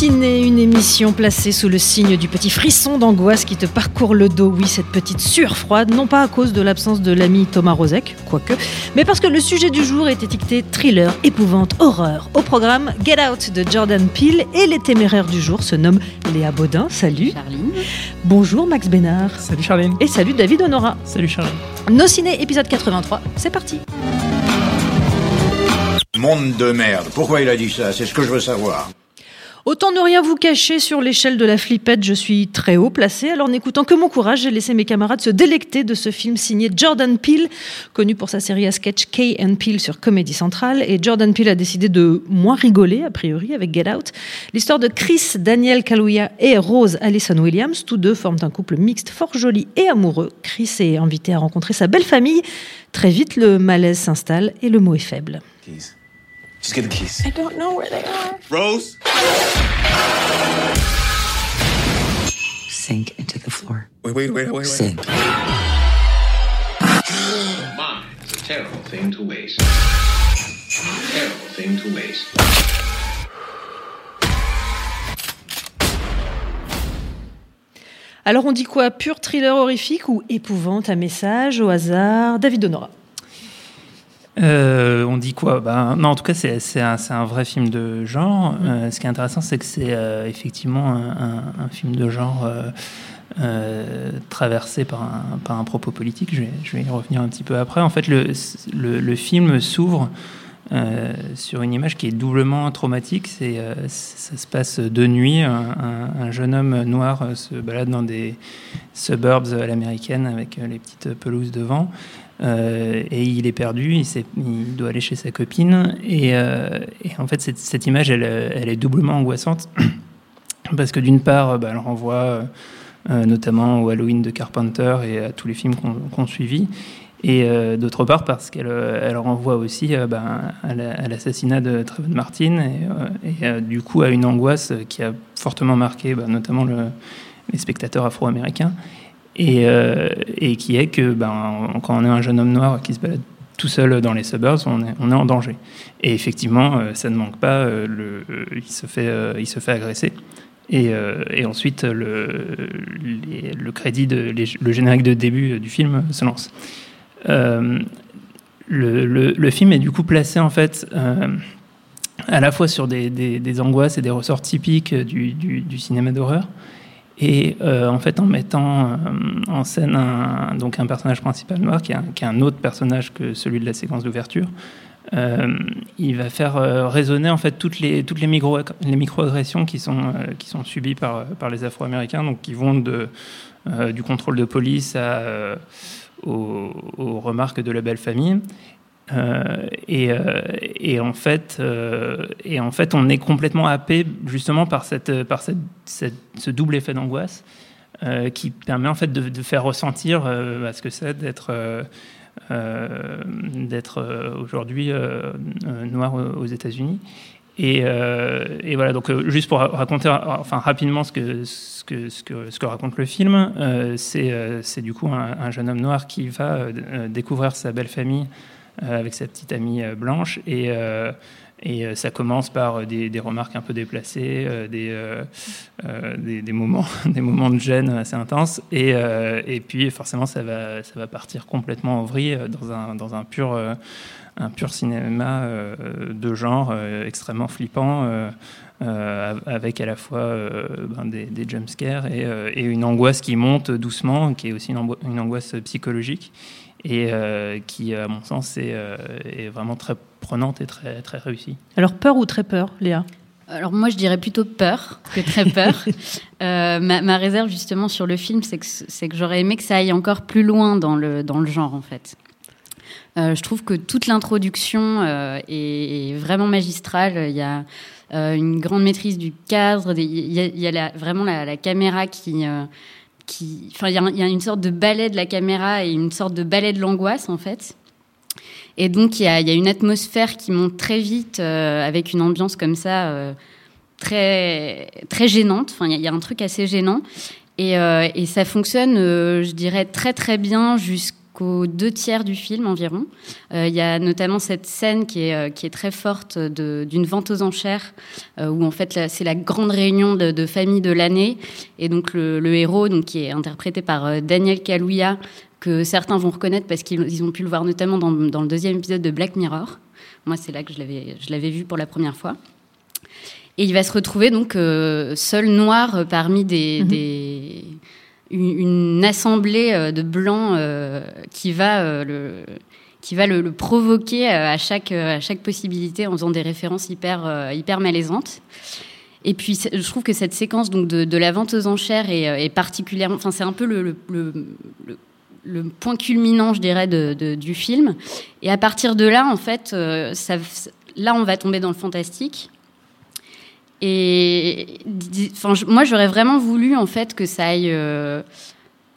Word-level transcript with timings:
Ciné, 0.00 0.40
une 0.46 0.58
émission 0.58 1.12
placée 1.12 1.52
sous 1.52 1.68
le 1.68 1.76
signe 1.76 2.16
du 2.16 2.26
petit 2.26 2.48
frisson 2.48 2.96
d'angoisse 2.96 3.44
qui 3.44 3.56
te 3.56 3.66
parcourt 3.66 4.14
le 4.14 4.30
dos. 4.30 4.50
Oui, 4.50 4.66
cette 4.66 4.86
petite 4.86 5.20
sueur 5.20 5.58
froide, 5.58 5.92
non 5.92 6.06
pas 6.06 6.22
à 6.22 6.26
cause 6.26 6.54
de 6.54 6.62
l'absence 6.62 7.02
de 7.02 7.12
l'ami 7.12 7.44
Thomas 7.44 7.72
Rozek, 7.72 8.16
quoique, 8.24 8.54
mais 8.96 9.04
parce 9.04 9.20
que 9.20 9.26
le 9.26 9.40
sujet 9.40 9.68
du 9.68 9.84
jour 9.84 10.08
est 10.08 10.22
étiqueté 10.22 10.62
thriller, 10.62 11.14
épouvante, 11.22 11.74
horreur. 11.80 12.30
Au 12.32 12.40
programme, 12.40 12.94
Get 13.04 13.18
Out 13.28 13.52
de 13.52 13.62
Jordan 13.70 14.08
Peele 14.08 14.46
et 14.54 14.66
les 14.66 14.78
téméraires 14.78 15.26
du 15.26 15.38
jour 15.38 15.62
se 15.62 15.76
nomment 15.76 16.00
Léa 16.32 16.50
Baudin. 16.50 16.86
Salut. 16.88 17.32
Charline. 17.34 17.72
Bonjour 18.24 18.66
Max 18.66 18.88
Bénard. 18.88 19.38
Salut 19.38 19.62
Charline. 19.62 19.96
Et 20.00 20.06
salut 20.06 20.32
David 20.32 20.62
Honora. 20.62 20.96
Salut 21.04 21.28
Charline. 21.28 21.52
Nos 21.90 22.06
Ciné, 22.06 22.40
épisode 22.40 22.68
83, 22.68 23.20
c'est 23.36 23.50
parti. 23.50 23.80
Monde 26.16 26.56
de 26.56 26.72
merde. 26.72 27.04
Pourquoi 27.14 27.42
il 27.42 27.50
a 27.50 27.56
dit 27.58 27.68
ça? 27.68 27.92
C'est 27.92 28.06
ce 28.06 28.14
que 28.14 28.22
je 28.22 28.30
veux 28.30 28.40
savoir. 28.40 28.88
Autant 29.66 29.92
ne 29.92 30.00
rien 30.00 30.22
vous 30.22 30.36
cacher 30.36 30.80
sur 30.80 31.02
l'échelle 31.02 31.36
de 31.36 31.44
la 31.44 31.58
flippette, 31.58 32.02
je 32.02 32.14
suis 32.14 32.48
très 32.48 32.76
haut 32.76 32.88
placé. 32.88 33.28
Alors 33.28 33.48
n'écoutant 33.48 33.84
que 33.84 33.92
mon 33.94 34.08
courage, 34.08 34.42
j'ai 34.42 34.50
laissé 34.50 34.72
mes 34.72 34.86
camarades 34.86 35.20
se 35.20 35.28
délecter 35.28 35.84
de 35.84 35.92
ce 35.94 36.10
film 36.10 36.38
signé 36.38 36.70
Jordan 36.74 37.18
Peele, 37.18 37.48
connu 37.92 38.14
pour 38.14 38.30
sa 38.30 38.40
série 38.40 38.66
à 38.66 38.72
sketch 38.72 39.06
Kay 39.06 39.36
and 39.38 39.56
Peele 39.56 39.78
sur 39.78 40.00
Comédie 40.00 40.32
Centrale. 40.32 40.82
Et 40.86 40.98
Jordan 41.00 41.34
Peele 41.34 41.50
a 41.50 41.54
décidé 41.54 41.90
de 41.90 42.22
moins 42.26 42.54
rigoler, 42.54 43.02
a 43.04 43.10
priori, 43.10 43.54
avec 43.54 43.74
Get 43.74 43.92
Out. 43.92 44.12
L'histoire 44.54 44.78
de 44.78 44.88
Chris, 44.88 45.32
Daniel 45.38 45.84
Kaluuya 45.84 46.32
et 46.38 46.56
Rose 46.56 46.96
Allison 47.02 47.36
Williams, 47.36 47.84
tous 47.84 47.98
deux 47.98 48.14
forment 48.14 48.38
un 48.42 48.50
couple 48.50 48.78
mixte 48.78 49.10
fort 49.10 49.34
joli 49.34 49.68
et 49.76 49.88
amoureux. 49.88 50.30
Chris 50.42 50.70
est 50.80 50.96
invité 50.96 51.34
à 51.34 51.38
rencontrer 51.38 51.74
sa 51.74 51.86
belle 51.86 52.04
famille. 52.04 52.40
Très 52.92 53.10
vite, 53.10 53.36
le 53.36 53.58
malaise 53.58 53.98
s'installe 53.98 54.54
et 54.62 54.70
le 54.70 54.80
mot 54.80 54.94
est 54.94 54.98
faible. 54.98 55.40
Just 56.60 56.74
get 56.74 56.82
the 56.82 56.88
keys. 56.88 57.22
I 57.24 57.30
don't 57.30 57.56
know 57.56 57.74
where 57.74 57.88
they 57.88 58.04
are. 58.04 58.38
Rose? 58.50 58.98
Sink 62.68 63.18
into 63.18 63.38
the 63.38 63.50
floor. 63.50 63.88
Wait, 64.04 64.14
wait, 64.14 64.30
wait, 64.30 64.46
wait, 64.46 64.52
wait. 64.52 64.66
Sink. 64.66 65.06
Mine 67.76 68.04
is 68.22 68.32
a 68.32 68.36
terrible 68.36 68.82
thing 68.90 69.10
to 69.12 69.22
waste. 69.22 69.58
Terrible 71.12 71.48
thing 71.56 71.78
to 71.78 71.94
waste. 71.94 72.26
Alors 78.26 78.44
on 78.44 78.52
dit 78.52 78.64
quoi? 78.64 78.90
Pur 78.90 79.18
thriller 79.18 79.56
horrifique 79.56 80.08
ou 80.08 80.22
épouvante 80.28 80.90
à 80.90 80.94
message 80.94 81.60
au 81.60 81.70
hasard? 81.70 82.38
David 82.38 82.66
Honora. 82.66 82.90
Euh, 84.40 85.04
on 85.04 85.18
dit 85.18 85.34
quoi? 85.34 85.60
Ben, 85.60 85.96
Non, 85.96 86.10
en 86.10 86.14
tout 86.14 86.22
cas, 86.22 86.34
c'est 86.34 86.80
un, 86.80 86.96
un 87.10 87.24
vrai 87.24 87.44
film 87.44 87.68
de 87.68 88.04
genre. 88.06 88.54
Euh, 88.64 88.90
ce 88.90 88.98
qui 89.00 89.06
est 89.06 89.10
intéressant, 89.10 89.40
c'est 89.40 89.58
que 89.58 89.64
c'est 89.64 89.92
euh, 89.92 90.26
effectivement 90.26 90.90
un, 90.94 91.10
un- 91.10 91.64
un 91.64 91.68
film 91.70 91.94
de 91.96 92.08
genre 92.08 92.48
traversé 94.28 94.84
par 94.84 95.02
un, 95.02 95.38
par 95.44 95.58
un 95.58 95.64
propos 95.64 95.90
politique. 95.90 96.30
Je 96.34 96.40
vais, 96.42 96.50
je 96.64 96.76
vais 96.76 96.82
y 96.82 96.88
revenir 96.88 97.20
un 97.20 97.28
petit 97.28 97.42
peu 97.44 97.56
après. 97.58 97.80
En 97.80 97.90
fait, 97.90 98.08
le, 98.08 98.26
le, 98.74 99.00
le 99.00 99.14
film 99.16 99.60
s'ouvre 99.60 100.08
euh, 100.72 101.12
sur 101.34 101.62
une 101.62 101.72
image 101.72 101.96
qui 101.96 102.06
est 102.06 102.12
doublement 102.12 102.70
traumatique. 102.70 103.26
C'est, 103.26 103.58
euh, 103.58 103.74
ça 103.88 104.36
se 104.36 104.46
passe 104.46 104.78
de 104.78 105.06
nuit. 105.06 105.40
Un, 105.40 105.50
un- 105.52 106.22
un 106.22 106.30
jeune 106.30 106.54
homme 106.54 106.82
noir 106.84 107.22
euh, 107.22 107.34
se 107.34 107.56
balade 107.56 107.88
dans 107.88 108.04
des 108.04 108.36
suburbs 108.94 109.52
à 109.52 109.66
l'américaine 109.66 110.26
avec 110.26 110.58
les 110.58 110.78
petites 110.78 111.14
pelouses 111.14 111.50
devant. 111.50 111.90
Et 112.42 113.22
il 113.22 113.46
est 113.46 113.52
perdu, 113.52 113.96
il, 114.36 114.74
doit 114.74 114.88
aller 114.88 115.02
chez 115.02 115.14
sa 115.14 115.30
copine. 115.30 115.98
Et, 116.02 116.34
en 116.34 117.26
fait, 117.26 117.42
cette, 117.42 117.86
image, 117.86 118.08
elle, 118.10 118.22
est 118.66 118.76
doublement 118.76 119.12
angoissante. 119.18 119.68
Parce 120.76 120.90
que 120.90 121.00
d'une 121.00 121.20
part, 121.20 121.58
bah, 121.58 121.68
elle 121.72 121.76
renvoie 121.76 122.44
notamment 123.10 123.82
au 123.82 123.90
Halloween 123.90 124.22
de 124.22 124.30
Carpenter 124.30 124.96
et 125.06 125.18
à 125.18 125.32
tous 125.32 125.48
les 125.48 125.54
films 125.54 125.74
qu'on 125.74 125.92
qu'on 125.92 126.26
suivi. 126.26 126.66
Et 127.22 127.44
euh, 127.44 127.76
d'autre 127.76 128.04
part, 128.04 128.24
parce 128.24 128.50
qu'elle 128.50 128.66
euh, 128.66 129.06
elle 129.08 129.16
renvoie 129.18 129.56
aussi 129.56 129.94
euh, 129.94 130.06
bah, 130.06 130.40
à 130.62 130.74
la- 130.74 130.92
à 130.92 131.06
l'assassinat 131.08 131.60
de 131.60 131.82
Trayvon 131.82 132.14
Martin 132.14 132.62
et, 133.22 133.60
du 133.60 133.82
coup 133.82 134.02
à 134.02 134.08
une 134.08 134.24
angoisse 134.24 134.72
qui 134.88 135.02
a 135.02 135.12
fortement 135.36 135.76
marqué 135.76 136.14
bah, 136.14 136.24
notamment 136.26 136.64
le- 136.64 136.86
les 137.52 137.58
spectateurs 137.58 138.06
afro-américains. 138.06 138.72
Et, 139.36 139.64
qui 140.58 140.76
est 140.76 140.88
que 140.88 141.12
ben, 141.12 141.68
quand 141.82 141.96
on 141.96 142.04
est 142.04 142.08
un 142.08 142.20
jeune 142.20 142.40
homme 142.40 142.52
noir 142.52 142.82
qui 142.82 142.92
se 142.94 143.00
balade 143.00 143.20
tout 143.56 143.68
seul 143.68 144.00
dans 144.00 144.12
les 144.12 144.22
suburbs, 144.24 144.60
on 144.66 144.82
est, 144.82 145.14
en 145.14 145.24
danger. 145.24 145.56
Et 146.02 146.12
effectivement, 146.12 146.80
ça 146.94 147.08
ne 147.08 147.16
manque 147.16 147.36
pas, 147.36 147.66
il, 148.54 148.64
se 148.64 148.86
fait, 148.86 149.08
il 149.38 149.46
se 149.46 149.60
fait 149.60 149.72
agresser. 149.72 150.12
Et, 150.68 150.92
ensuite, 151.46 151.84
le, 151.84 153.72
crédit, 153.72 154.06
le 154.08 154.72
générique 154.72 155.04
de 155.04 155.14
début 155.14 155.58
du 155.58 155.70
film 155.70 156.04
se 156.10 156.24
lance. 156.24 156.50
Euh, 157.28 157.78
le, 158.68 159.50
film 159.50 159.72
est 159.72 159.78
du 159.78 159.90
coup 159.90 160.04
placé 160.04 160.38
en 160.38 160.50
fait 160.50 160.86
euh, 160.94 161.28
à 162.28 162.40
la 162.40 162.52
fois 162.52 162.68
sur 162.68 162.86
des, 162.86 163.60
angoisses 163.60 163.98
et 163.98 164.02
des 164.02 164.10
ressorts 164.10 164.42
typiques 164.42 164.94
du, 164.94 165.78
cinéma 165.78 166.12
d'horreur, 166.12 166.48
et 167.18 167.56
euh, 167.60 167.88
en 167.88 167.98
fait 167.98 168.20
en 168.20 168.26
mettant 168.26 168.98
en 169.48 169.64
scène 169.64 169.96
un, 169.96 170.54
donc 170.54 170.78
un 170.78 170.86
personnage 170.86 171.20
principal 171.20 171.58
noir 171.58 171.82
qui 171.82 171.92
est, 171.92 172.24
un, 172.24 172.40
autre 172.40 172.58
personnage 172.58 173.12
que 173.12 173.34
celui 173.34 173.60
de 173.60 173.66
la 173.66 173.72
séquence 173.72 174.04
d'ouverture. 174.04 174.46
Il 175.98 176.16
va 176.16 176.30
faire 176.30 176.54
résonner 176.92 177.30
en 177.30 177.36
fait 177.36 177.52
toutes 177.52 177.80
les 177.80 178.04
toutes 178.04 178.20
les 178.20 178.28
micro 178.28 178.58
les 178.82 178.96
microagressions 178.96 179.64
qui 179.64 179.80
sont 179.80 180.12
qui 180.38 180.48
sont 180.48 180.62
subies 180.62 180.94
par 180.94 181.24
par 181.24 181.50
les 181.50 181.64
Afro-Américains 181.64 182.22
donc 182.22 182.40
qui 182.42 182.54
vont 182.54 182.74
de 182.74 183.08
du 183.92 184.04
contrôle 184.04 184.36
de 184.36 184.44
police 184.44 184.94
à 184.94 185.56
aux, 186.24 187.20
remarques 187.20 187.60
de 187.60 187.72
la 187.72 187.80
belle 187.80 187.96
famille 187.96 188.40
euh, 189.12 189.66
et, 189.88 190.12
euh, 190.12 190.42
et 190.78 191.00
en 191.00 191.12
fait, 191.12 191.56
euh, 191.58 192.26
et 192.44 192.60
en 192.60 192.70
fait, 192.70 192.94
on 192.94 193.08
est 193.08 193.18
complètement 193.18 193.66
happé 193.66 194.06
justement 194.26 194.66
par 194.66 194.84
cette, 194.84 195.24
par 195.24 195.42
cette, 195.42 195.58
ce 195.84 196.50
double 196.50 196.76
effet 196.76 196.94
d'angoisse 196.94 197.44
qui 198.32 198.50
permet 198.50 198.88
en 198.88 198.94
fait 198.94 199.12
de, 199.12 199.42
faire 199.42 199.62
ressentir 199.62 200.22
ce 200.24 200.80
que 200.80 200.88
c'est 200.88 201.18
d'être 201.18 201.84
d'être 202.48 204.40
aujourd'hui 204.42 204.90
noir 205.92 206.14
aux 206.14 206.46
États-Unis. 206.46 206.98
Et, 207.62 207.82
euh, 207.84 208.46
et 208.62 208.74
voilà, 208.74 208.94
donc 208.94 209.10
euh, 209.10 209.28
juste 209.28 209.46
pour 209.46 209.58
ra- 209.58 209.68
raconter 209.68 210.08
ra- 210.08 210.38
enfin, 210.40 210.58
rapidement 210.58 211.04
ce 211.04 211.12
que, 211.12 211.44
ce, 211.44 211.84
que, 211.84 212.08
ce, 212.08 212.22
que, 212.22 212.66
raconte 212.66 212.96
le 212.96 213.04
film, 213.04 213.52
euh, 213.58 213.98
c'est 213.98 214.32
euh, 214.32 214.62
du 214.80 214.94
coup 214.94 215.08
un, 215.08 215.36
un 215.38 215.50
jeune 215.50 215.68
homme 215.68 215.80
noir 215.80 216.06
qui 216.06 216.28
va 216.28 216.68
découvrir 217.08 217.54
sa 217.54 217.72
belle 217.72 217.88
famille 217.88 218.26
avec 218.80 219.12
sa 219.12 219.26
petite 219.26 219.52
amie 219.52 219.82
blanche. 219.94 220.40
Et, 220.46 220.72
et 221.62 221.84
euh, 221.84 221.94
ça 221.94 222.10
commence 222.10 222.48
par 222.48 222.76
euh, 222.76 222.84
des, 222.86 223.20
remarques 223.20 223.54
un 223.54 223.60
peu 223.60 223.74
déplacées, 223.74 224.46
euh, 224.46 224.66
des, 226.16 226.42
des, 226.42 226.52
moments, 226.52 226.86
des 227.04 227.20
moments 227.20 227.50
de 227.50 227.58
gêne 227.58 227.90
assez 227.90 228.16
intenses. 228.16 228.62
Et, 228.72 228.90
et 228.90 229.60
puis 229.60 229.90
forcément, 229.90 230.26
ça 230.26 230.42
va, 230.42 230.82
ça 230.82 230.92
va 230.96 231.06
partir 231.06 231.46
complètement 231.46 232.00
en 232.00 232.04
vrille 232.04 232.38
dans 232.48 232.72
un, 232.72 232.94
dans 232.94 233.14
un 233.14 233.24
pur, 233.24 233.58
un 234.36 234.50
pur 234.50 234.72
cinéma 234.72 235.46
de 236.10 236.34
genre 236.34 236.74
extrêmement 237.04 237.48
flippant. 237.48 238.08
avec 238.80 239.80
à 239.80 239.86
la 239.86 239.96
fois 239.96 240.34
ben, 240.96 241.04
des, 241.04 241.26
des 241.26 241.48
jumpscares 241.48 242.06
et, 242.06 242.26
et 242.54 242.62
une 242.62 242.84
angoisse 242.84 243.20
qui 243.20 243.36
monte 243.36 243.70
doucement, 243.70 244.34
qui 244.34 244.48
est 244.48 244.52
aussi 244.52 244.72
une, 244.72 244.94
une 245.04 245.20
angoisse 245.20 245.54
psychologique 245.64 246.32
et 246.84 247.10
qui, 247.66 247.94
à 247.94 248.08
mon 248.08 248.22
sens, 248.22 248.56
est, 248.56 248.74
est 249.24 249.48
vraiment 249.48 249.76
très 249.76 249.96
prenante 250.20 250.60
et 250.60 250.66
très, 250.66 251.02
très 251.02 251.18
réussie. 251.18 251.56
Alors 251.76 251.92
peur 251.92 252.16
ou 252.16 252.26
très 252.26 252.44
peur, 252.44 252.70
Léa? 252.80 253.04
Alors 253.48 253.72
moi, 253.72 253.88
je 253.88 253.96
dirais 253.96 254.18
plutôt 254.18 254.44
peur 254.44 255.00
que 255.14 255.20
très 255.20 255.44
peur. 255.44 255.84
Euh, 256.42 256.80
ma, 256.80 257.02
ma 257.02 257.18
réserve 257.18 257.50
justement 257.50 257.86
sur 257.88 258.06
le 258.06 258.16
film, 258.16 258.42
c'est 258.42 258.56
que, 258.56 258.64
c'est 258.64 259.10
que 259.10 259.14
j'aurais 259.14 259.40
aimé 259.40 259.56
que 259.56 259.62
ça 259.62 259.76
aille 259.76 259.92
encore 259.92 260.22
plus 260.22 260.42
loin 260.42 260.76
dans 260.76 260.96
le, 260.96 261.22
dans 261.22 261.38
le 261.38 261.44
genre, 261.46 261.74
en 261.74 261.82
fait. 261.82 262.16
Euh, 263.18 263.34
je 263.34 263.42
trouve 263.42 263.62
que 263.62 263.74
toute 263.74 264.06
l'introduction 264.06 265.02
euh, 265.02 265.38
est, 265.48 266.12
est 266.12 266.14
vraiment 266.16 266.46
magistrale. 266.46 267.28
Il 267.28 267.36
y 267.36 267.42
a 267.42 267.64
euh, 268.14 268.32
une 268.34 268.58
grande 268.58 268.84
maîtrise 268.84 269.18
du 269.18 269.32
cadre. 269.48 269.92
des- 269.92 270.02
Il 270.04 270.32
y 270.32 270.40
a, 270.40 270.46
il 270.46 270.58
y 270.58 270.66
a 270.66 270.70
la- 270.70 270.92
vraiment 270.96 271.24
la, 271.24 271.44
la 271.44 271.58
caméra 271.58 272.06
qui... 272.06 272.46
euh, 272.46 272.64
qui, 273.26 273.68
enfin, 273.74 273.88
il 273.88 273.94
y, 273.94 273.98
a, 273.98 274.02
il 274.08 274.16
y 274.16 274.22
a 274.22 274.26
une 274.26 274.40
sorte 274.40 274.60
de 274.60 274.70
ballet 274.70 275.10
de 275.10 275.14
la 275.16 275.26
caméra 275.26 275.84
et 275.84 275.92
une 275.92 276.10
sorte 276.10 276.32
de 276.34 276.42
ballet 276.42 276.72
de 276.72 276.80
l'angoisse, 276.80 277.28
en 277.28 277.36
fait. 277.36 277.76
Et 278.82 278.88
donc, 278.88 279.20
il 279.20 279.24
y 279.24 279.28
a, 279.28 279.52
une 279.52 279.68
atmosphère 279.68 280.38
qui 280.38 280.52
monte 280.52 280.78
très 280.78 281.00
vite 281.00 281.38
euh, 281.38 281.86
avec 281.86 282.14
une 282.14 282.22
ambiance 282.22 282.56
comme 282.56 282.74
ça, 282.74 283.10
euh, 283.10 283.34
très, 283.98 284.86
très 285.10 285.28
gênante. 285.28 285.70
Enfin, 285.70 285.86
il 285.86 286.00
y 286.00 286.08
a- 286.08 286.12
un 286.14 286.18
truc 286.18 286.40
assez 286.40 286.66
gênant. 286.66 287.02
Et, 287.58 287.76
euh, 287.76 288.08
ça 288.24 288.46
fonctionne, 288.46 288.94
je 288.96 289.52
dirais, 289.52 289.84
très 289.84 290.14
très 290.14 290.38
bien 290.38 290.78
jusqu'aux 290.78 291.66
deux 291.66 291.90
tiers 291.90 292.24
du 292.24 292.34
film 292.34 292.66
environ. 292.66 293.04
Il 293.52 293.68
y 293.68 293.82
a 293.82 293.98
notamment 293.98 294.38
cette 294.38 294.64
scène 294.64 295.04
qui 295.04 295.24
est, 295.28 295.54
qui 295.54 295.66
est 295.66 295.70
très 295.70 295.90
forte 295.90 296.38
d'une 296.38 297.04
vente 297.04 297.30
aux 297.30 297.42
enchères, 297.42 297.92
où 298.38 298.64
en 298.64 298.70
fait 298.70 298.98
c'est 299.08 299.24
la 299.24 299.34
grande 299.34 299.70
réunion 299.70 300.16
de, 300.16 300.46
famille 300.46 300.80
de 300.80 300.92
l'année. 300.92 301.36
Et 301.78 301.88
donc 301.88 302.14
le, 302.14 302.40
le 302.40 302.54
héros, 302.54 302.88
donc, 302.88 303.04
qui 303.06 303.24
est 303.24 303.30
interprété 303.30 303.82
par 303.82 304.22
Daniel 304.22 304.62
Kaluuya, 304.62 305.18
que 305.60 305.84
certains 305.84 306.16
vont 306.18 306.30
reconnaître 306.30 306.66
parce 306.66 306.82
qu'ils 306.82 307.02
ils 307.08 307.22
ont 307.22 307.30
pu 307.32 307.42
le 307.42 307.48
voir 307.48 307.64
notamment 307.64 307.98
dans, 307.98 308.10
dans 308.10 308.40
le 308.42 308.48
deuxième 308.48 308.78
épisode 308.78 309.02
de 309.02 309.10
Black 309.10 309.36
Mirror. 309.36 309.78
Moi, 310.26 310.36
c'est 310.36 310.52
là 310.52 310.62
que 310.62 310.72
je 310.72 310.78
l'avais 311.30 311.50
vu 311.50 311.64
pour 311.64 311.76
la 311.78 311.86
première 311.86 312.16
fois. 312.16 312.36
Et 313.58 313.64
il 313.64 313.72
va 313.74 313.82
se 313.82 313.92
retrouver 313.92 314.30
donc 314.30 314.56
euh, 314.56 315.14
seul 315.16 315.46
noir 315.48 316.06
parmi 316.08 316.44
des, 316.44 316.80
Mhm. 316.82 316.88
des- 316.88 317.64
une, 318.30 318.58
une 318.98 319.04
assemblée 319.04 319.72
euh, 319.72 319.90
de 319.92 320.02
blancs 320.02 320.56
euh, 320.56 321.02
qui 321.30 321.52
va 321.52 321.80
euh, 321.82 322.04
le 322.04 322.32
qui 323.02 323.14
va 323.14 323.26
le, 323.26 323.40
le 323.40 323.50
provoquer 323.52 324.28
à 324.28 324.56
chaque 324.58 324.92
à 324.92 325.20
chaque 325.20 325.40
possibilité 325.40 326.06
en 326.06 326.12
faisant 326.12 326.30
des 326.30 326.42
références 326.42 326.88
hyper 326.90 327.50
hyper 327.52 327.80
malaisantes. 327.80 328.40
Et 329.24 329.34
puis 329.34 329.58
je 329.72 329.82
trouve 329.90 330.02
que 330.02 330.12
cette 330.14 330.32
séquence 330.32 330.70
donc 330.70 330.86
de, 330.86 331.04
de 331.04 331.18
la 331.18 331.32
vente 331.32 331.52
aux 331.54 331.66
enchères 331.66 332.08
est, 332.10 332.44
est 332.44 332.48
particulièrement, 332.50 333.16
enfin 333.16 333.30
c'est 333.30 333.42
un 333.44 333.52
peu 333.52 333.64
le, 333.66 333.82
le, 333.82 333.96
le- 334.86 334.98
le- 335.44 335.64
point 335.64 335.96
culminant, 335.96 336.54
je 336.54 336.60
dirais, 336.60 336.86
du 336.86 337.54
film. 337.54 337.94
Et 338.42 338.50
à 338.50 338.58
partir 338.58 338.96
de 338.96 339.06
là, 339.06 339.26
en 339.26 339.36
fait, 339.36 339.70
euh, 339.72 340.14
ça, 340.14 340.36
là 340.96 341.14
on 341.14 341.24
va 341.24 341.36
tomber 341.36 341.60
dans 341.60 341.68
le 341.68 341.74
fantastique. 341.74 342.50
Et 343.82 344.78
moi, 345.66 345.84
j'aurais 345.84 346.08
vraiment 346.08 346.38
voulu 346.38 346.76
en 346.76 346.86
fait 346.86 347.14
que 347.14 347.24
ça 347.26 347.46
aille. 347.48 347.72
euh, 347.72 348.22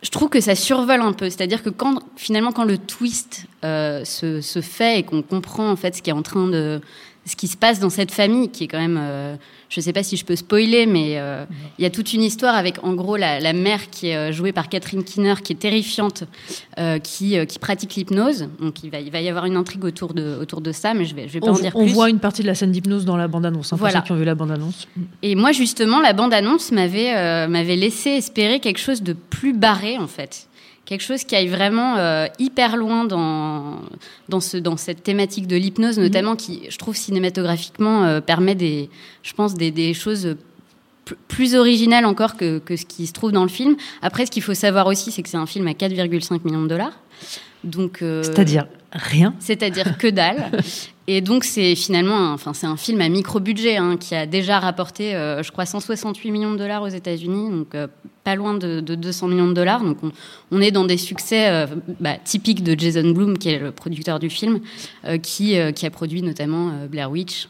je 0.01 0.09
trouve 0.09 0.27
que 0.27 0.41
ça 0.41 0.55
survole 0.55 0.99
un 0.99 1.13
peu, 1.13 1.29
c'est-à-dire 1.29 1.63
que 1.63 1.69
quand 1.69 1.99
finalement 2.17 2.51
quand 2.51 2.65
le 2.65 2.77
twist 2.77 3.45
euh, 3.63 4.03
se, 4.03 4.59
fait 4.61 4.99
et 4.99 5.03
qu'on 5.03 5.21
comprend 5.21 5.69
en 5.69 5.77
fait 5.77 5.95
ce 5.95 6.01
qui 6.01 6.09
est 6.09 6.13
en 6.13 6.21
train 6.21 6.47
de, 6.47 6.81
ce 7.25 7.37
qui 7.37 7.47
se 7.47 7.55
passe 7.55 7.79
dans 7.79 7.89
cette 7.89 8.11
famille, 8.11 8.49
qui 8.49 8.65
est 8.65 8.67
quand 8.67 8.81
même, 8.81 8.99
je 9.73 9.81
sais 9.81 9.93
pas 9.93 10.03
si 10.03 10.17
je 10.17 10.25
peux 10.25 10.35
spoiler, 10.35 10.85
mais 10.85 11.17
euh, 11.17 11.45
il 11.79 11.83
y 11.83 11.85
a 11.85 11.89
toute 11.89 12.13
une 12.13 12.21
histoire 12.21 12.53
avec 12.55 12.83
en 12.83 12.93
gros 12.93 13.17
la, 13.17 13.39
la 13.39 13.53
mère 13.53 13.89
qui 13.89 14.09
est 14.09 14.15
euh, 14.15 14.31
jouée 14.31 14.51
par 14.51 14.69
Catherine 14.69 15.03
Kinner, 15.03 15.35
qui 15.43 15.53
est 15.53 15.57
terrifiante, 15.57 16.25
euh, 16.77 16.99
qui, 16.99 17.37
euh, 17.37 17.45
qui 17.45 17.57
pratique 17.57 17.95
l'hypnose. 17.95 18.47
Donc 18.59 18.83
il 18.83 18.91
va, 18.91 18.99
il 18.99 19.11
va 19.11 19.21
y 19.21 19.29
avoir 19.29 19.45
une 19.45 19.55
intrigue 19.55 19.83
autour 19.85 20.13
de, 20.13 20.37
autour 20.39 20.61
de 20.61 20.71
ça, 20.71 20.93
mais 20.93 21.05
je 21.05 21.15
vais, 21.15 21.27
je 21.27 21.33
vais 21.33 21.39
pas 21.39 21.47
On, 21.47 21.55
en 21.55 21.59
dire 21.59 21.71
on 21.75 21.85
plus. 21.85 21.93
voit 21.93 22.09
une 22.09 22.19
partie 22.19 22.41
de 22.43 22.47
la 22.47 22.55
scène 22.55 22.71
d'hypnose 22.71 23.05
dans 23.05 23.17
la 23.17 23.27
bande-annonce, 23.27 23.73
hein, 23.73 23.77
Voilà. 23.79 23.99
pour 23.99 24.01
ceux 24.01 24.05
qui 24.07 24.11
ont 24.11 24.19
vu 24.19 24.25
la 24.25 24.35
bande-annonce. 24.35 24.87
Et 25.23 25.33
moi, 25.35 25.51
justement, 25.51 25.99
la 26.01 26.13
bande-annonce 26.13 26.71
m'avait 26.71 27.47
m'avait 27.47 27.75
laissé 27.75 28.11
espérer 28.11 28.59
quelque 28.59 28.79
chose 28.79 29.01
de 29.01 29.13
plus 29.13 29.53
barré, 29.53 29.97
en 29.97 30.07
fait. 30.07 30.47
Quelque 30.93 31.01
chose 31.01 31.23
qui 31.23 31.35
aille 31.35 31.47
vraiment 31.47 31.97
euh, 31.97 32.27
hyper 32.37 32.77
loin 32.77 33.03
dans, 33.03 33.79
dans, 34.29 34.39
ce, 34.39 34.57
dans 34.57 34.77
cette 34.77 35.01
thématique 35.01 35.47
de 35.47 35.55
l'hypnose, 35.55 35.97
notamment 35.97 36.35
qui, 36.35 36.67
je 36.69 36.77
trouve, 36.77 36.95
cinématographiquement, 36.95 38.03
euh, 38.03 38.21
permet 38.21 38.53
des, 38.53 38.91
je 39.23 39.33
pense, 39.33 39.55
des, 39.55 39.71
des 39.71 39.95
choses 39.95 40.37
plus 41.27 41.55
originales 41.55 42.05
encore 42.05 42.37
que, 42.37 42.59
que 42.59 42.75
ce 42.75 42.85
qui 42.85 43.07
se 43.07 43.13
trouve 43.13 43.31
dans 43.31 43.43
le 43.43 43.49
film. 43.49 43.75
Après, 44.01 44.25
ce 44.25 44.31
qu'il 44.31 44.43
faut 44.43 44.53
savoir 44.53 44.87
aussi, 44.87 45.11
c'est 45.11 45.21
que 45.23 45.29
c'est 45.29 45.37
un 45.37 45.45
film 45.45 45.67
à 45.67 45.71
4,5 45.71 46.41
millions 46.45 46.63
de 46.63 46.67
dollars. 46.67 46.97
Donc, 47.63 48.01
euh, 48.01 48.23
C'est-à-dire 48.23 48.67
rien. 48.91 49.33
c'est-à-dire 49.39 49.97
que 49.97 50.07
dalle. 50.07 50.51
Et 51.07 51.19
donc 51.19 51.43
c'est 51.43 51.75
finalement, 51.75 52.15
un, 52.15 52.33
enfin 52.33 52.53
c'est 52.53 52.65
un 52.65 52.77
film 52.77 53.01
à 53.01 53.09
micro 53.09 53.41
budget 53.41 53.75
hein, 53.75 53.97
qui 53.97 54.15
a 54.15 54.25
déjà 54.25 54.59
rapporté, 54.59 55.15
euh, 55.15 55.43
je 55.43 55.51
crois, 55.51 55.65
168 55.65 56.31
millions 56.31 56.53
de 56.53 56.57
dollars 56.57 56.81
aux 56.81 56.87
États-Unis, 56.87 57.49
donc 57.51 57.75
euh, 57.75 57.87
pas 58.23 58.35
loin 58.35 58.53
de, 58.53 58.79
de 58.79 58.95
200 58.95 59.27
millions 59.27 59.47
de 59.47 59.53
dollars. 59.53 59.83
Donc 59.83 59.97
on, 60.01 60.11
on 60.51 60.61
est 60.61 60.71
dans 60.71 60.85
des 60.85 60.95
succès 60.95 61.49
euh, 61.49 61.67
bah, 61.99 62.15
typiques 62.23 62.63
de 62.63 62.79
Jason 62.79 63.09
Blum, 63.11 63.37
qui 63.37 63.49
est 63.49 63.59
le 63.59 63.71
producteur 63.71 64.19
du 64.19 64.29
film, 64.29 64.61
qui 65.21 65.57
qui 65.75 65.85
a 65.85 65.89
produit 65.89 66.21
notamment 66.21 66.71
Blair 66.89 67.11
Witch 67.11 67.49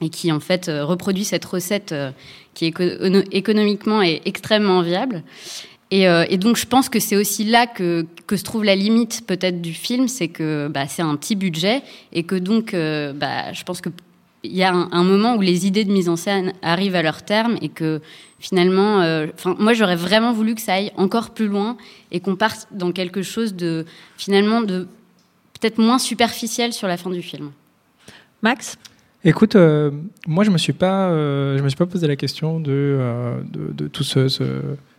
et 0.00 0.08
qui 0.08 0.30
en 0.30 0.40
fait 0.40 0.70
reproduit 0.70 1.24
cette 1.24 1.44
recette 1.44 1.94
qui 2.56 2.64
éco- 2.66 2.82
économiquement 3.30 4.02
est 4.02 4.22
extrêmement 4.24 4.80
viable. 4.80 5.22
Et, 5.92 6.08
euh, 6.08 6.24
et 6.28 6.38
donc 6.38 6.56
je 6.56 6.66
pense 6.66 6.88
que 6.88 6.98
c'est 6.98 7.14
aussi 7.14 7.44
là 7.44 7.66
que, 7.66 8.06
se 8.28 8.42
trouve 8.42 8.64
la 8.64 8.74
limite 8.74 9.24
peut-être 9.26 9.60
du 9.62 9.72
film, 9.72 10.08
c'est 10.08 10.28
que 10.28 10.66
bah, 10.68 10.88
c'est 10.88 11.02
un 11.02 11.14
petit 11.14 11.36
budget 11.36 11.82
et 12.12 12.24
que 12.24 12.34
donc 12.34 12.74
euh, 12.74 13.12
bah, 13.12 13.52
je 13.52 13.62
pense 13.62 13.80
que 13.80 13.90
il 14.42 14.56
y 14.56 14.62
a 14.62 14.72
un, 14.72 15.04
moment 15.04 15.34
où 15.34 15.40
les 15.40 15.66
idées 15.66 15.84
de 15.84 15.90
mise 15.90 16.08
en 16.08 16.14
scène 16.14 16.52
arrivent 16.62 16.94
à 16.94 17.02
leur 17.02 17.24
terme 17.24 17.56
et 17.62 17.68
que 17.68 18.00
finalement, 18.38 19.00
euh, 19.00 19.26
moi 19.58 19.72
j'aurais 19.72 19.96
vraiment 19.96 20.32
voulu 20.32 20.54
que 20.54 20.60
ça 20.60 20.74
aille 20.74 20.92
encore 20.96 21.30
plus 21.30 21.48
loin 21.48 21.76
et 22.12 22.20
qu'on 22.20 22.36
parte 22.36 22.68
dans 22.70 22.92
quelque 22.92 23.22
chose 23.22 23.54
de 23.54 23.84
finalement 24.16 24.60
de 24.60 24.86
peut-être 25.58 25.78
moins 25.78 25.98
superficiel 25.98 26.72
sur 26.72 26.86
la 26.86 26.96
fin 26.96 27.10
du 27.10 27.22
film. 27.22 27.50
Max? 28.42 28.78
Écoute, 29.24 29.56
euh, 29.56 29.90
moi 30.26 30.44
je 30.44 30.50
me 30.50 30.58
suis 30.58 30.72
pas, 30.72 31.08
euh, 31.08 31.58
je 31.58 31.62
me 31.62 31.68
suis 31.68 31.76
pas 31.76 31.86
posé 31.86 32.06
la 32.06 32.16
question 32.16 32.60
de, 32.60 32.70
euh, 32.72 33.40
de, 33.52 33.88
tout 33.88 34.04
ce, 34.04 34.28
ce, 34.28 34.44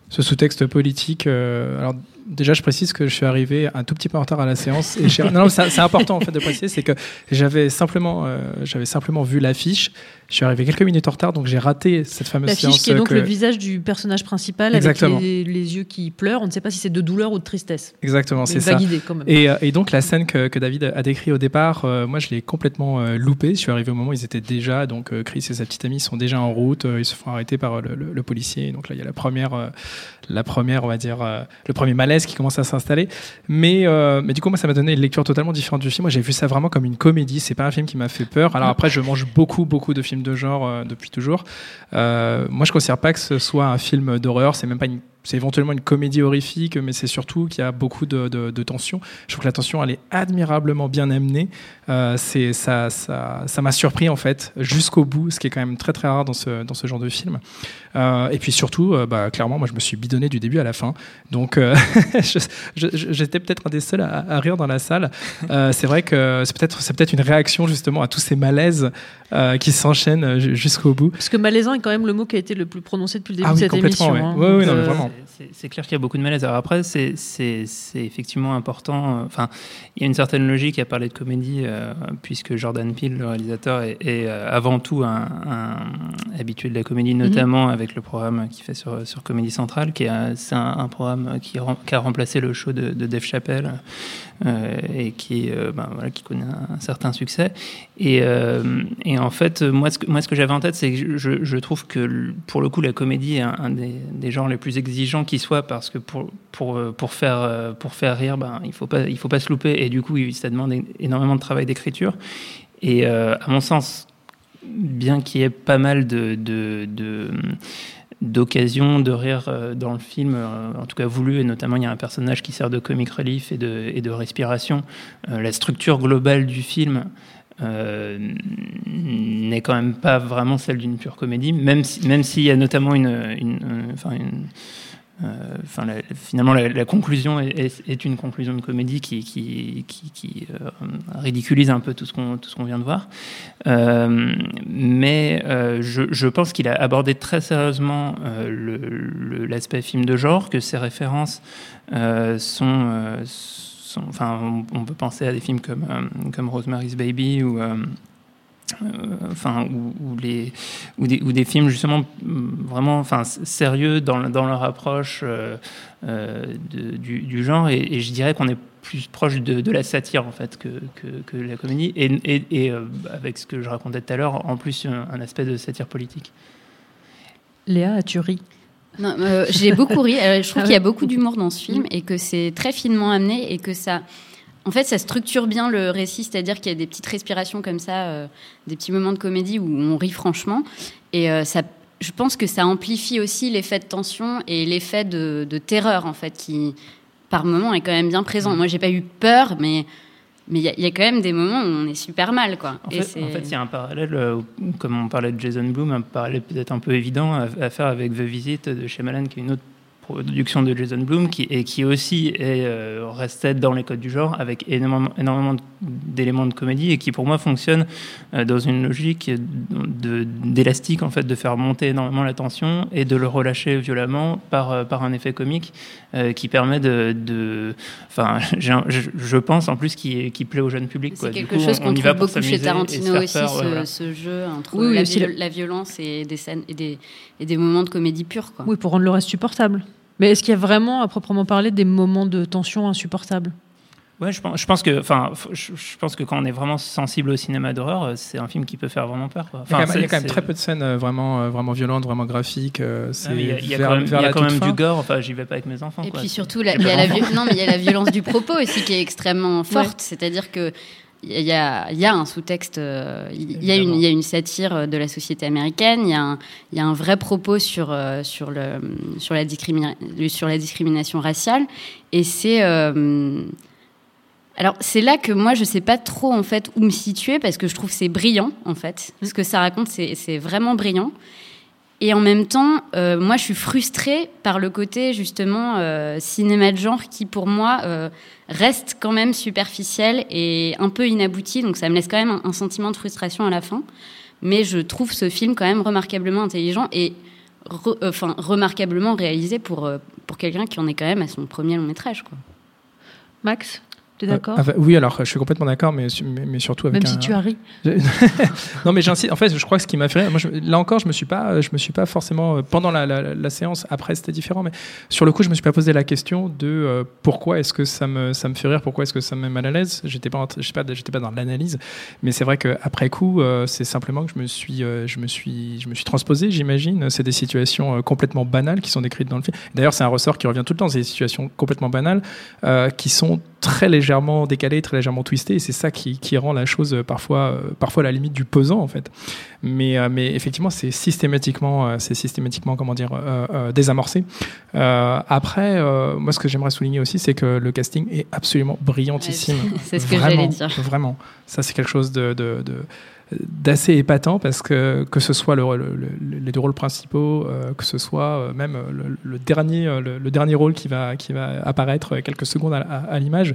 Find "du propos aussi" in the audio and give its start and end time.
258.12-258.84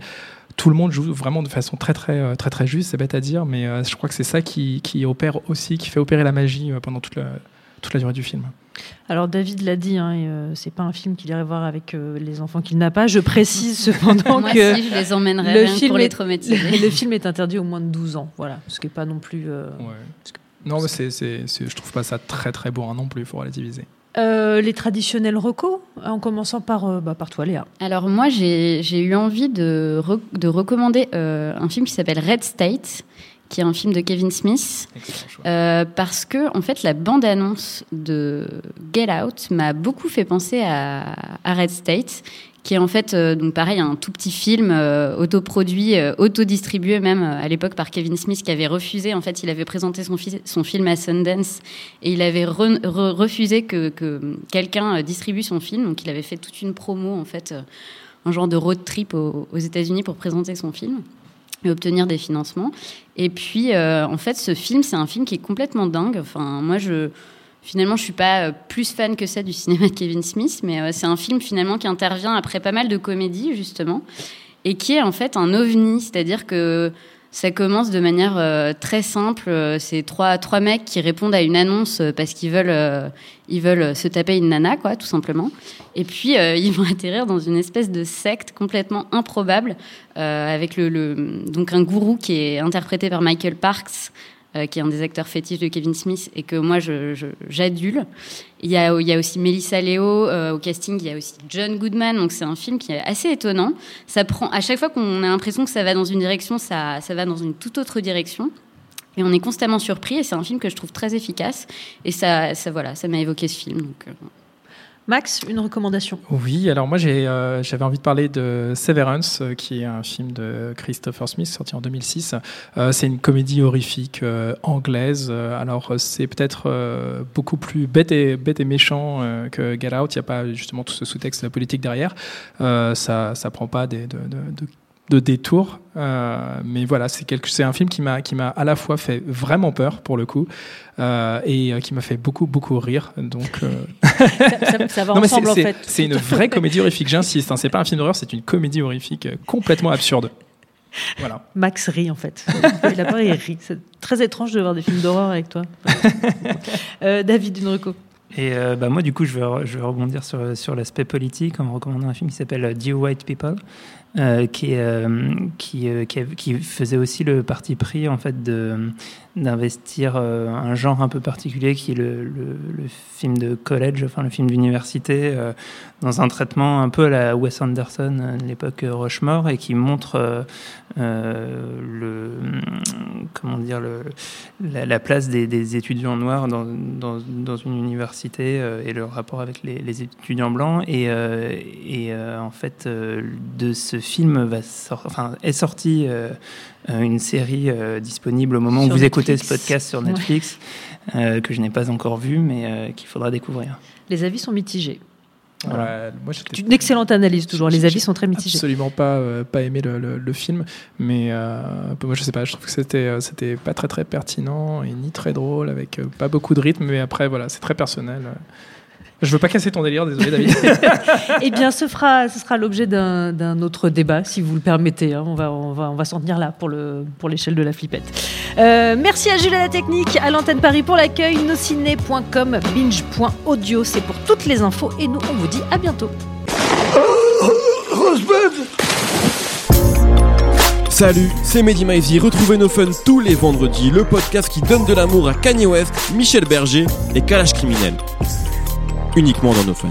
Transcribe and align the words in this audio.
tout 0.56 0.68
le 0.68 0.76
monde 0.76 0.92
joue 0.92 1.12
vraiment 1.14 1.42
de 1.42 1.48
façon 1.48 1.76
très 1.76 1.94
très 1.94 2.36
très 2.36 2.50
très 2.50 2.66
juste, 2.66 2.90
c'est 2.90 2.96
bête 2.98 3.14
à 3.14 3.20
dire, 3.20 3.46
mais 3.46 3.64
je 3.84 3.96
crois 3.96 4.08
que 4.08 4.14
c'est 4.14 4.24
ça 4.24 4.42
qui, 4.42 4.80
qui 4.82 5.06
opère 5.06 5.38
aussi, 5.48 5.78
qui 5.78 5.88
fait 5.88 6.00
opérer 6.00 6.22
la 6.24 6.32
magie 6.32 6.70
pendant 6.82 7.00
toute 7.00 7.16
la 7.16 7.24
toute 7.82 7.92
la 7.94 8.00
durée 8.00 8.12
du 8.14 8.22
film. 8.22 8.44
Alors 9.08 9.28
David 9.28 9.60
l'a 9.62 9.76
dit, 9.76 9.98
hein, 9.98 10.14
euh, 10.14 10.52
c'est 10.54 10.72
pas 10.72 10.82
un 10.82 10.92
film 10.92 11.14
qu'il 11.14 11.28
irait 11.30 11.44
voir 11.44 11.64
avec 11.64 11.92
euh, 11.92 12.18
les 12.18 12.40
enfants 12.40 12.62
qu'il 12.62 12.78
n'a 12.78 12.90
pas. 12.90 13.06
Je 13.06 13.18
précise 13.20 13.78
cependant 13.84 14.40
Moi 14.40 14.50
que 14.52 14.58
je 14.58 14.74
les 15.52 15.62
le 15.62 15.66
film 15.66 15.88
pour 15.88 15.98
les 15.98 16.04
est- 16.04 16.08
traumatiser. 16.08 16.56
le, 16.56 16.82
le 16.82 16.90
film 16.90 17.12
est 17.12 17.26
interdit 17.26 17.58
au 17.58 17.64
moins 17.64 17.80
de 17.80 17.86
12 17.86 18.16
ans, 18.16 18.30
voilà, 18.38 18.60
ce 18.68 18.80
qui 18.80 18.86
est 18.86 18.90
pas 18.90 19.04
non 19.04 19.18
plus. 19.18 19.44
euh, 19.50 19.68
Non, 20.64 20.80
mais 20.80 20.88
c'est, 20.88 21.10
c'est, 21.10 21.42
c'est- 21.46 21.68
je 21.68 21.76
trouve 21.76 21.92
pas 21.92 22.02
ça 22.02 22.18
très 22.18 22.52
très 22.52 22.70
bourrin 22.70 22.94
non 22.94 23.08
plus, 23.08 23.24
faut 23.26 23.36
relativiser. 23.38 23.84
Euh, 24.18 24.60
les 24.60 24.74
traditionnels 24.74 25.38
recos, 25.38 25.80
en 26.04 26.18
commençant 26.18 26.60
par, 26.60 26.84
euh, 26.84 27.00
bah, 27.00 27.14
par 27.14 27.30
toi 27.30 27.46
Léa. 27.46 27.66
Alors 27.80 28.08
moi, 28.10 28.28
j'ai 28.28 28.80
j'ai 28.82 29.00
eu 29.00 29.14
envie 29.14 29.48
de, 29.48 30.02
re- 30.06 30.20
de 30.38 30.48
recommander 30.48 31.08
euh, 31.14 31.54
un 31.58 31.68
film 31.70 31.86
qui 31.86 31.92
s'appelle 31.94 32.18
Red 32.18 32.44
State, 32.44 33.04
qui 33.52 33.60
est 33.60 33.64
un 33.64 33.74
film 33.74 33.92
de 33.92 34.00
Kevin 34.00 34.30
Smith, 34.30 34.88
euh, 35.44 35.84
parce 35.84 36.24
que 36.24 36.56
en 36.56 36.62
fait, 36.62 36.82
la 36.82 36.94
bande-annonce 36.94 37.84
de 37.92 38.48
Get 38.94 39.08
Out 39.12 39.50
m'a 39.50 39.74
beaucoup 39.74 40.08
fait 40.08 40.24
penser 40.24 40.62
à, 40.62 41.14
à 41.44 41.52
Red 41.54 41.68
State, 41.70 42.22
qui 42.62 42.72
est 42.74 42.78
en 42.78 42.88
fait, 42.88 43.12
euh, 43.12 43.34
donc 43.34 43.52
pareil, 43.52 43.78
un 43.80 43.94
tout 43.96 44.10
petit 44.10 44.30
film 44.30 44.70
euh, 44.70 45.16
autoproduit, 45.18 45.96
autodistribué 46.16 46.98
même 47.00 47.22
à 47.22 47.46
l'époque 47.46 47.74
par 47.74 47.90
Kevin 47.90 48.16
Smith, 48.16 48.42
qui 48.42 48.50
avait 48.50 48.68
refusé. 48.68 49.12
En 49.12 49.20
fait, 49.20 49.42
il 49.42 49.50
avait 49.50 49.66
présenté 49.66 50.02
son, 50.02 50.16
fi- 50.16 50.40
son 50.46 50.64
film 50.64 50.86
à 50.88 50.96
Sundance 50.96 51.60
et 52.02 52.12
il 52.12 52.22
avait 52.22 52.46
re- 52.46 52.80
re- 52.80 53.10
refusé 53.10 53.64
que, 53.64 53.90
que 53.90 54.38
quelqu'un 54.50 55.02
distribue 55.02 55.42
son 55.42 55.60
film. 55.60 55.84
Donc, 55.84 56.02
il 56.04 56.08
avait 56.08 56.22
fait 56.22 56.38
toute 56.38 56.62
une 56.62 56.72
promo 56.72 57.12
en 57.20 57.24
fait. 57.26 57.52
un 58.24 58.32
genre 58.32 58.48
de 58.48 58.56
road 58.56 58.84
trip 58.84 59.12
aux, 59.14 59.46
aux 59.52 59.58
États-Unis 59.58 60.04
pour 60.04 60.14
présenter 60.14 60.54
son 60.54 60.72
film 60.72 61.02
et 61.64 61.70
obtenir 61.70 62.06
des 62.06 62.18
financements. 62.18 62.70
Et 63.16 63.28
puis, 63.28 63.74
euh, 63.74 64.06
en 64.06 64.16
fait, 64.16 64.34
ce 64.34 64.54
film, 64.54 64.82
c'est 64.82 64.96
un 64.96 65.06
film 65.06 65.24
qui 65.24 65.34
est 65.34 65.42
complètement 65.42 65.86
dingue. 65.86 66.18
Enfin, 66.18 66.60
moi, 66.62 66.78
je, 66.78 67.10
finalement, 67.62 67.96
je 67.96 68.04
suis 68.04 68.12
pas 68.12 68.48
euh, 68.48 68.52
plus 68.68 68.92
fan 68.92 69.16
que 69.16 69.26
ça 69.26 69.42
du 69.42 69.52
cinéma 69.52 69.88
de 69.88 69.92
Kevin 69.92 70.22
Smith, 70.22 70.60
mais 70.62 70.80
euh, 70.80 70.90
c'est 70.92 71.06
un 71.06 71.16
film 71.16 71.40
finalement 71.40 71.78
qui 71.78 71.86
intervient 71.86 72.34
après 72.34 72.60
pas 72.60 72.72
mal 72.72 72.88
de 72.88 72.96
comédies 72.96 73.54
justement, 73.54 74.02
et 74.64 74.74
qui 74.74 74.94
est 74.94 75.02
en 75.02 75.12
fait 75.12 75.36
un 75.36 75.52
ovni, 75.54 76.00
c'est-à-dire 76.00 76.46
que 76.46 76.92
ça 77.34 77.50
commence 77.50 77.90
de 77.90 77.98
manière 77.98 78.36
euh, 78.36 78.72
très 78.78 79.00
simple. 79.02 79.44
Euh, 79.48 79.78
C'est 79.80 80.02
trois, 80.02 80.36
trois 80.38 80.60
mecs 80.60 80.84
qui 80.84 81.00
répondent 81.00 81.34
à 81.34 81.40
une 81.40 81.56
annonce 81.56 82.00
euh, 82.00 82.12
parce 82.12 82.34
qu'ils 82.34 82.50
veulent, 82.50 83.10
ils 83.48 83.60
veulent 83.62 83.96
se 83.96 84.06
taper 84.06 84.36
une 84.36 84.50
nana, 84.50 84.76
quoi, 84.76 84.96
tout 84.96 85.06
simplement. 85.06 85.50
Et 85.96 86.04
puis, 86.04 86.34
ils 86.36 86.70
vont 86.72 86.84
atterrir 86.84 87.24
dans 87.26 87.38
une 87.40 87.56
espèce 87.56 87.90
de 87.90 88.04
secte 88.04 88.52
complètement 88.52 89.06
improbable 89.12 89.76
avec 90.14 90.76
le- 90.76 91.42
donc 91.46 91.72
un 91.72 91.82
gourou 91.82 92.16
qui 92.18 92.34
est 92.38 92.58
interprété 92.58 93.08
par 93.08 93.22
Michael 93.22 93.56
Parks, 93.56 94.12
euh, 94.54 94.66
qui 94.66 94.78
est 94.78 94.82
un 94.82 94.88
des 94.88 95.00
acteurs 95.00 95.28
fétiches 95.28 95.60
de 95.60 95.68
Kevin 95.68 95.94
Smith 95.94 96.30
et 96.36 96.42
que 96.42 96.56
moi 96.56 96.78
j'adule. 97.48 98.04
Il 98.60 98.70
y 98.70 98.76
a, 98.76 98.92
aussi 98.92 99.38
Melissa 99.38 99.80
Leo 99.80 100.28
euh, 100.28 100.52
au 100.52 100.58
casting, 100.58 100.98
il 101.00 101.06
y 101.06 101.10
a 101.10 101.16
aussi 101.16 101.34
John 101.48 101.78
Goodman, 101.78 102.16
donc 102.16 102.32
c'est 102.32 102.44
un 102.44 102.54
film 102.54 102.78
qui 102.78 102.92
est 102.92 103.00
assez 103.00 103.30
étonnant. 103.30 103.72
Ça 104.06 104.24
prend 104.24 104.50
à 104.50 104.60
chaque 104.60 104.78
fois 104.78 104.90
qu'on 104.90 105.22
a 105.22 105.28
l'impression 105.28 105.64
que 105.64 105.70
ça 105.70 105.82
va 105.82 105.94
dans 105.94 106.04
une 106.04 106.18
direction, 106.18 106.58
ça, 106.58 107.00
va 107.08 107.24
dans 107.24 107.36
une 107.36 107.54
toute 107.54 107.78
autre 107.78 108.00
direction. 108.00 108.50
Et 109.16 109.22
on 109.22 109.32
est 109.32 109.40
constamment 109.40 109.78
surpris, 109.78 110.16
et 110.16 110.22
c'est 110.22 110.34
un 110.34 110.44
film 110.44 110.58
que 110.58 110.68
je 110.68 110.76
trouve 110.76 110.92
très 110.92 111.14
efficace. 111.14 111.66
Et 112.04 112.12
ça, 112.12 112.52
voilà, 112.70 112.94
ça 112.94 113.08
m'a 113.08 113.18
évoqué 113.18 113.48
ce 113.48 113.58
film. 113.58 113.88
Euh, 114.06 114.12
Max, 115.08 115.40
une 115.48 115.58
recommandation 115.58 116.20
Oui, 116.30 116.70
alors 116.70 116.86
moi 116.86 116.96
euh, 117.04 117.62
j'avais 117.64 117.84
envie 117.84 117.98
de 117.98 118.02
parler 118.02 118.28
de 118.28 118.72
Severance, 118.76 119.40
euh, 119.40 119.54
qui 119.54 119.82
est 119.82 119.84
un 119.84 120.04
film 120.04 120.30
de 120.30 120.74
Christopher 120.76 121.28
Smith 121.28 121.48
sorti 121.48 121.74
en 121.74 121.80
2006. 121.80 122.36
Euh, 122.76 122.92
c'est 122.92 123.08
une 123.08 123.18
comédie 123.18 123.62
horrifique 123.62 124.24
anglaise. 124.62 125.30
Alors 125.30 125.94
c'est 125.98 126.28
peut-être 126.28 127.24
beaucoup 127.34 127.56
plus 127.56 127.86
bête 127.88 128.12
et, 128.12 128.36
bête 128.36 128.60
et 128.60 128.64
méchant 128.64 129.20
que 129.50 129.76
Get 129.78 129.94
Out. 129.94 130.14
Il 130.14 130.18
n'y 130.18 130.20
a 130.20 130.22
pas 130.22 130.52
justement 130.52 130.84
tout 130.84 130.94
ce 130.94 131.04
sous-texte 131.04 131.48
politique 131.48 131.80
derrière. 131.80 132.14
Ça 132.58 133.34
ça 133.34 133.50
prend 133.50 133.66
pas 133.66 133.86
des, 133.86 134.06
de, 134.06 134.18
de, 134.18 134.36
de 134.52 134.66
de 135.12 135.20
détour, 135.20 135.78
euh, 135.96 136.38
mais 136.64 136.84
voilà, 136.86 137.08
c'est 137.08 137.24
quelque, 137.24 137.48
c'est 137.50 137.62
un 137.62 137.72
film 137.74 137.88
qui 137.88 138.00
m'a 138.00 138.22
qui 138.22 138.34
m'a 138.34 138.48
à 138.48 138.64
la 138.64 138.76
fois 138.76 138.96
fait 138.96 139.22
vraiment 139.26 139.70
peur 139.72 140.00
pour 140.00 140.16
le 140.16 140.24
coup 140.24 140.48
euh, 140.98 141.40
et 141.44 141.72
euh, 141.74 141.80
qui 141.80 141.92
m'a 141.92 142.00
fait 142.00 142.16
beaucoup 142.16 142.46
beaucoup 142.46 142.78
rire. 142.78 143.12
Donc 143.18 143.60
euh, 143.62 143.70
ça, 144.02 144.78
ça- 144.78 144.88
ça 144.88 145.04
va 145.04 145.14
non, 145.14 145.22
ensemble 145.22 145.50
en 145.50 145.54
fait. 145.54 145.76
C'est 145.82 146.04
une 146.06 146.14
vraie 146.16 146.48
comédie 146.48 146.80
horrifique, 146.80 147.08
j'insiste. 147.08 147.52
Hein, 147.52 147.56
c'est 147.56 147.68
pas 147.68 147.80
un 147.80 147.84
film 147.84 147.98
d'horreur, 147.98 148.16
c'est 148.16 148.32
une 148.32 148.42
comédie 148.42 148.80
horrifique 148.80 149.28
complètement 149.46 149.90
absurde. 149.90 150.30
Voilà. 151.18 151.42
Max 151.54 151.88
rit 151.88 152.10
en 152.10 152.14
fait. 152.14 152.44
Il 152.92 153.00
a 153.00 153.04
pas 153.04 153.22
il 153.22 153.32
rit. 153.32 153.58
C'est 153.60 153.78
très 154.00 154.22
étrange 154.22 154.52
de 154.52 154.60
voir 154.60 154.74
des 154.74 154.82
films 154.82 155.00
d'horreur 155.00 155.30
avec 155.30 155.48
toi. 155.50 155.62
Euh, 157.02 157.22
David, 157.22 157.58
une 157.58 157.68
reco. 157.68 157.94
Et 158.36 158.52
euh, 158.54 158.76
bah, 158.76 158.88
moi, 158.88 159.02
du 159.02 159.12
coup, 159.12 159.24
je 159.24 159.34
vais, 159.34 159.44
re- 159.44 159.64
je 159.66 159.76
vais 159.76 159.84
rebondir 159.84 160.22
sur, 160.24 160.56
sur 160.56 160.74
l'aspect 160.74 161.04
politique 161.04 161.58
en 161.60 161.72
recommandant 161.72 162.08
un 162.08 162.14
film 162.14 162.30
qui 162.30 162.36
s'appelle 162.36 162.74
Dear 162.78 162.98
White 162.98 163.24
People, 163.26 163.56
euh, 164.18 164.46
qui, 164.46 164.74
euh, 164.74 165.08
qui, 165.56 165.88
euh, 165.88 166.04
qui, 166.04 166.52
faisait 166.56 166.98
aussi 166.98 167.24
le 167.24 167.42
parti 167.42 167.76
pris 167.76 168.08
en 168.08 168.18
fait 168.18 168.42
d'investir 169.34 170.16
un 170.16 170.74
genre 170.74 171.00
un 171.00 171.08
peu 171.08 171.20
particulier 171.20 171.74
qui 171.74 171.92
est 171.92 171.94
le, 171.94 172.22
le, 172.22 172.88
film 173.16 173.38
de 173.38 173.54
college, 173.54 174.04
enfin 174.04 174.22
le 174.22 174.28
film 174.28 174.50
d'université, 174.50 175.34
dans 176.02 176.20
un 176.20 176.28
traitement 176.28 176.82
un 176.82 176.90
peu 176.90 177.06
à 177.06 177.08
la 177.08 177.36
Wes 177.36 177.62
Anderson 177.62 178.36
de 178.38 178.44
l'époque 178.44 178.84
Rushmore 178.86 179.48
et 179.48 179.56
qui 179.56 179.74
montre 179.74 180.44
le 180.98 182.32
comment 183.32 183.56
dire 183.56 183.80
la, 184.60 184.84
la 184.84 184.98
place 184.98 185.30
des, 185.30 185.76
étudiants 185.76 186.16
noirs 186.16 186.48
dans, 186.48 186.66
dans, 186.66 187.18
dans 187.26 187.56
une 187.56 187.78
université 187.78 188.56
et 188.84 188.92
le 188.92 189.04
rapport 189.06 189.40
avec 189.40 189.62
les, 189.62 189.78
les 189.78 190.02
étudiants 190.02 190.50
blancs 190.50 190.84
et, 190.86 191.04
et 191.04 192.14
en 192.14 192.50
fait 192.50 192.86
de 192.86 193.72
ce 193.72 194.01
film 194.02 194.44
va 194.44 194.60
sor- 194.60 195.02
enfin 195.06 195.36
est 195.42 195.52
sorti 195.52 196.04
euh, 196.06 196.28
euh, 196.90 197.00
une 197.00 197.18
série 197.18 197.70
euh, 197.70 198.00
disponible 198.00 198.56
au 198.56 198.60
moment 198.60 198.82
Sur 198.84 198.92
où 198.94 198.96
vous 198.98 199.04
écoutez 199.04 199.36
ce 199.38 199.48
podcast 199.48 199.88
sur 199.88 200.00
Ouais. 200.00 200.08
Netflix 200.08 200.58
euh, 201.14 201.40
que 201.40 201.54
je 201.54 201.60
n'ai 201.62 201.70
pas 201.70 201.88
encore 201.90 202.18
vu 202.18 202.38
mais 202.38 202.66
euh, 202.66 202.90
qu'il 202.92 203.08
faudra 203.08 203.30
découvrir. 203.30 203.78
Les 204.10 204.24
avis 204.24 204.38
sont 204.38 204.52
mitigés. 204.52 205.00
Voilà. 205.64 206.10
Moi, 206.24 206.34
Une 206.58 206.72
excellente 206.72 207.12
analyse 207.12 207.46
toujours. 207.46 207.68
Les 207.70 207.84
avis 207.84 208.00
sont 208.00 208.14
très 208.14 208.26
mitigés. 208.26 208.56
absolument 208.58 208.90
pas 208.90 209.14
euh, 209.18 209.44
pas 209.44 209.62
aimé 209.62 209.80
le, 209.80 210.00
le- 210.00 210.18
le 210.18 210.32
film, 210.32 210.64
mais 210.98 211.28
euh, 211.30 211.62
moi 212.02 212.16
je 212.16 212.24
sais 212.24 212.32
pas, 212.32 212.44
je 212.44 212.52
trouve 212.52 212.64
que 212.64 212.70
c'était 212.72 212.98
euh, 213.06 213.20
c'était 213.20 213.54
pas 213.56 213.72
très 213.72 213.86
très 213.86 214.02
pertinent 214.04 214.82
et 214.82 214.90
ni 214.92 215.12
très 215.12 215.32
drôle 215.32 215.68
avec 215.70 216.00
euh, 216.00 216.06
pas 216.18 216.26
beaucoup 216.26 216.54
de 216.54 216.60
rythme, 216.60 216.84
mais 216.86 216.98
après 216.98 217.28
voilà, 217.28 217.48
c'est 217.48 217.60
très 217.60 217.74
personnel. 217.74 218.22
Je 219.22 219.30
veux 219.30 219.38
pas 219.38 219.48
casser 219.48 219.70
ton 219.70 219.82
délire, 219.84 220.04
désolé 220.04 220.30
David. 220.32 220.50
Eh 221.42 221.50
bien, 221.50 221.70
ce, 221.70 221.86
fera, 221.86 222.28
ce 222.28 222.40
sera 222.40 222.56
l'objet 222.56 222.86
d'un 222.88 223.32
d'un 223.32 223.62
autre 223.62 223.88
débat, 223.88 224.24
si 224.24 224.40
vous 224.42 224.54
le 224.54 224.60
permettez. 224.60 225.14
hein. 225.14 225.22
On 225.24 225.34
va, 225.36 225.50
on 225.52 225.72
va, 225.72 225.90
on 225.90 225.94
va 225.94 226.04
s'en 226.04 226.18
tenir 226.20 226.38
là 226.38 226.52
pour 226.56 226.68
le- 226.68 227.04
pour 227.20 227.28
l'échelle 227.28 227.54
de 227.54 227.62
la 227.62 227.72
flippette. 227.72 228.02
Euh, 228.58 228.96
merci 228.98 229.30
à 229.30 229.36
Jules 229.36 229.54
à 229.54 229.60
la 229.60 229.68
technique, 229.68 230.18
à 230.20 230.30
l'antenne 230.30 230.58
Paris 230.58 230.82
pour 230.82 230.96
l'accueil, 230.96 231.36
nociné.com, 231.38 232.58
binge.audio, 232.74 233.84
c'est 233.84 234.00
pour 234.02 234.16
toutes 234.26 234.44
les 234.46 234.60
infos. 234.60 234.90
Et 234.98 235.06
nous, 235.06 235.20
on 235.30 235.34
vous 235.34 235.46
dit 235.46 235.62
à 235.70 235.78
bientôt. 235.78 236.10
Salut, 240.88 241.30
c'est 241.42 241.62
Mehdi 241.62 241.84
Maizy. 241.84 242.18
Retrouvez 242.18 242.56
nos 242.56 242.68
fun 242.68 242.86
tous 243.04 243.20
les 243.20 243.34
vendredis, 243.34 243.90
le 243.90 244.04
podcast 244.04 244.48
qui 244.48 244.60
donne 244.60 244.84
de 244.84 244.94
l'amour 244.94 245.28
à 245.28 245.34
Kanye 245.34 245.66
West, 245.66 245.92
Michel 246.14 246.44
Berger 246.44 246.86
et 247.14 247.20
Kalash 247.22 247.54
Criminel. 247.54 247.94
Uniquement 249.14 249.52
dans 249.52 249.64
nos 249.64 249.74
fun. 249.74 249.90